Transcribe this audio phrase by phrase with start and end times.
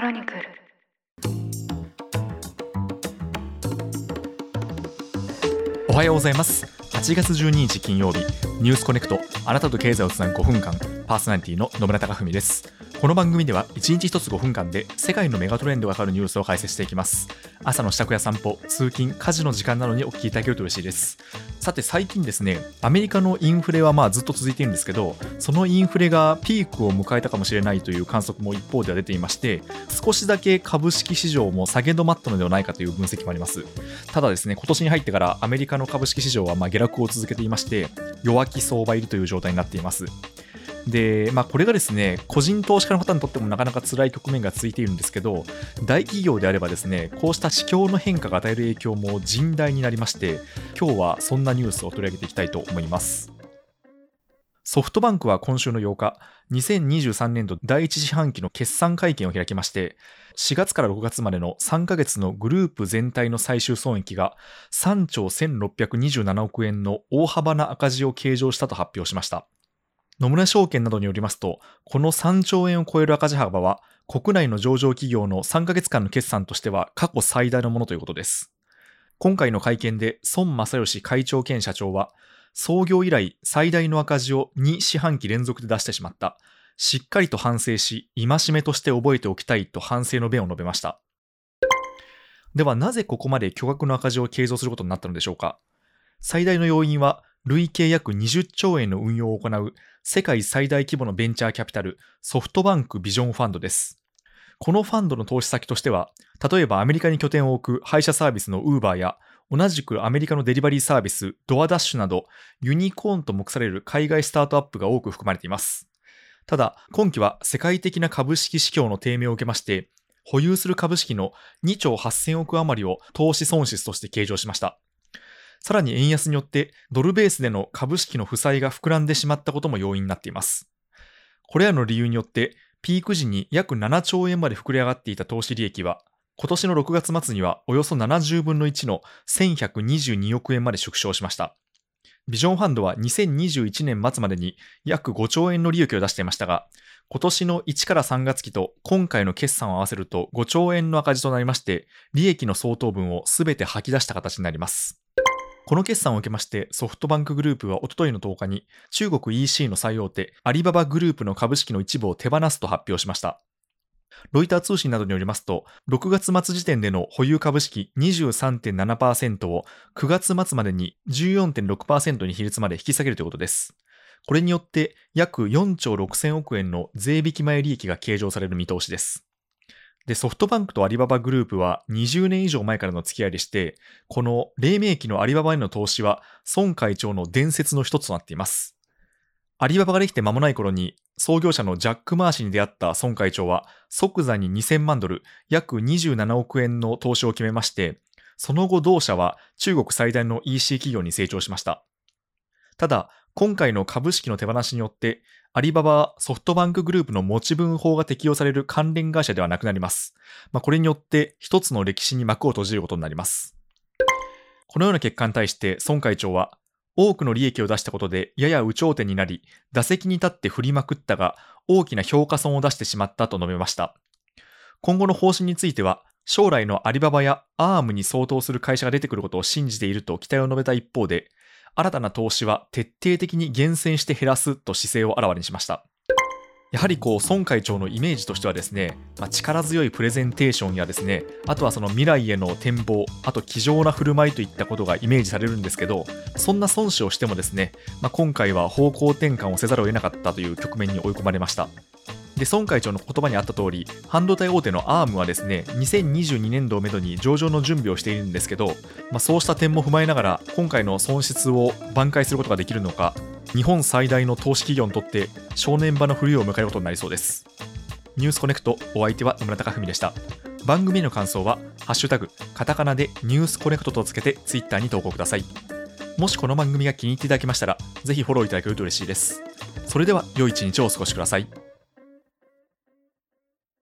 [0.00, 0.40] クロニクル。
[5.90, 6.64] おはようございます。
[6.96, 8.20] 8月12日金曜日
[8.62, 9.20] ニュースコネクト。
[9.44, 10.72] あなたと経済をつなぐ5分間。
[11.06, 12.72] パーソナリティの野村貴文です。
[12.98, 17.28] この番組では1日1つ5分間で世界のメガトレンドがかかるニュースを解説していきます。
[17.62, 21.18] 朝の支度や散歩通勤家事の時間などにお聞きいただけると嬉しいです。
[21.60, 33.64] さて最近ですねアメリカのインフレはまあずっと続いているんですけどそのインフレがピークを迎えたかもしれないという観測も一方では出ていまして少しだけ株式市場も下げ止まったのではないかという分析もあります。
[34.10, 37.88] ただですね今年に入ってからアメリカの株式市場はま下落を続けていまして
[38.22, 40.06] 弱気相場入りという状態になっています。
[40.86, 45.44] で、まあ、これがですね、個人投資家の方にとってもなかなか辛い局面が続いているんですけど、
[45.84, 50.40] 大企業であればですね、こうした市況の変化が与える影響も甚大になりまして、
[50.78, 53.32] 今日はそんなニュースを取り上げていきたいと思います。
[54.72, 56.20] ソフトバンクは今週の8日、
[56.52, 59.96] 2023年度第1四半期の決算会見を開きまして、
[60.36, 64.36] 4月から6月までの3ヶ月のグループ全体の最終損益が
[64.72, 69.48] 3兆1627億円の大幅な赤字を計上したと発表しました。
[70.20, 78.52] 野村証券などによりますと、この3兆円を超える赤字幅は、国内の上場企業の3ヶ月間の決算としては過去最大のものということです。
[79.16, 82.10] 今回の会見で孫正義会長兼社長は、
[82.52, 86.36] 創業以来最大の赤字を2四半期連続で出してしまった。
[86.76, 91.00] しっかりと反省し、戒めとして覚えておきたいと反省の弁を述べました。
[92.54, 95.60] ではなぜここまで巨額の赤字を計上することになったのでしょうか
[96.20, 103.98] 最大の要因は累計約20兆円の運用を行う世界最大規模のベンチャーキャピタルソフトバンクビジョンファンドです。
[104.58, 106.10] このファンドの投資先としては、
[106.50, 109.16] 例えばアメリカに拠点を置く配車サービスのウーバーや、
[109.50, 112.26] 同じくアメリカのデリバリーサービスドアダッシュなど、
[112.60, 115.88] ユニコーンと目される海外スタートアップが多く含まれています。
[116.46, 119.88] ただ、今期は世界的な株式市況の低迷を受けまして、
[120.24, 121.32] 保有する株式の
[121.64, 124.78] 2兆8000億余りを投資損失として計上しました。
[125.60, 130.68] さらに円安によってドルベースでの株式の負債が膨らんでしまったことも要因になっています。
[131.46, 136.00] これらの理由によってピーク時に約7兆円まで膨れ上がっていた投資利益は
[136.36, 141.54] 今年の6月末にはおよそ70分の1の1122億円まで縮小しました。
[142.28, 146.66] ビジョンファンドは2021年末までに約5兆円の利益を出していましたが、
[147.08, 155.02] 今年の1から3月期と今回の決算を合わせると5兆円の赤字となりまして、利益の相当分をすべて吐き出した形になります。
[155.70, 163.40] この決算を受けまして、ソフトバンクグループはおとといの10日に、中国 EC の最大手、アリババグループの株式の一部を手放すと発表しました。
[164.32, 169.64] ロイター通信などによりますと、6月末時点での保有株式23.7%を
[169.94, 173.76] 9月末までに14.6%に比率まで引き下げるということです。
[174.26, 179.29] これによって約4兆6000億円の税引き前利益が計上される見通しです。
[180.10, 183.76] で、ソフトバンクとアリババグループは20年以上前からの付き合いでして、
[184.08, 186.20] この黎明期のアリババへの投資は
[186.56, 188.76] 孫会長の伝説の一つとなっています。
[189.58, 198.00] アリババができて間もない頃に創業者のジャック・マー氏に出会った孫会長は即座に2000万ドル、約27億円の投資を決めまして、
[198.36, 201.84] その後同社は中国最大の EC 企業に成長しました。
[202.80, 210.14] ただ、今回の株式の手放しによって、アリババはソフトバンクグループの持ち分法が適用される関連会社ではなくなります。
[210.50, 213.54] まあ、これによって一つの歴史に幕を閉じることになります。
[214.66, 216.56] このような結果に対して孫会長は、
[216.96, 219.42] 多くの利益を出したことでやや有頂天になり、
[219.72, 221.36] 打席に立って振りまくったが、
[221.68, 223.94] 大きな評価損を出してしまったと述べました。
[224.80, 231.28] 今後の方針については、将来のアリババやアームに相当する会社が出てくることを信じていると期待を述べた一方で、
[231.74, 235.84] 新たな投資は徹底的に厳選して減らすと姿勢をあらわにしました。
[236.72, 246.04] やはりこう孫会長のイメージとしてはですね、まあ、力強いプレゼンテーションやですねあとはその未来への展望あと気丈な振る舞いといったことがイメージされるんですけど
[246.36, 251.68] そんな孫子をしてもですね、まあ、今回は方向転換をせざるを得なかったという局面に追い込まれました
[252.36, 258.74] で孫会長の言葉にあった通り半導体大手の ARM はですね2022年度をめどに上場の準備をしているんですけど、
[259.10, 263.14] まあ、そうした点も踏まえながら今回の損失を挽回することができるのか
[263.52, 267.46] 日本最大の投資企業にとって正念場の冬を迎えることになりそうです。
[268.16, 270.12] ニュースコネクトお相手は野村貴文でした。
[270.64, 275.44] 番組への感想はハッシュタグカタカナでニュースコネクトとつけてツイッターに投稿ください。
[276.16, 279.42] もしこの番組が気に入っていただけましたらぜひフォローいただけると嬉しいです。
[279.86, 281.69] それでは良い一日をお過ごしください。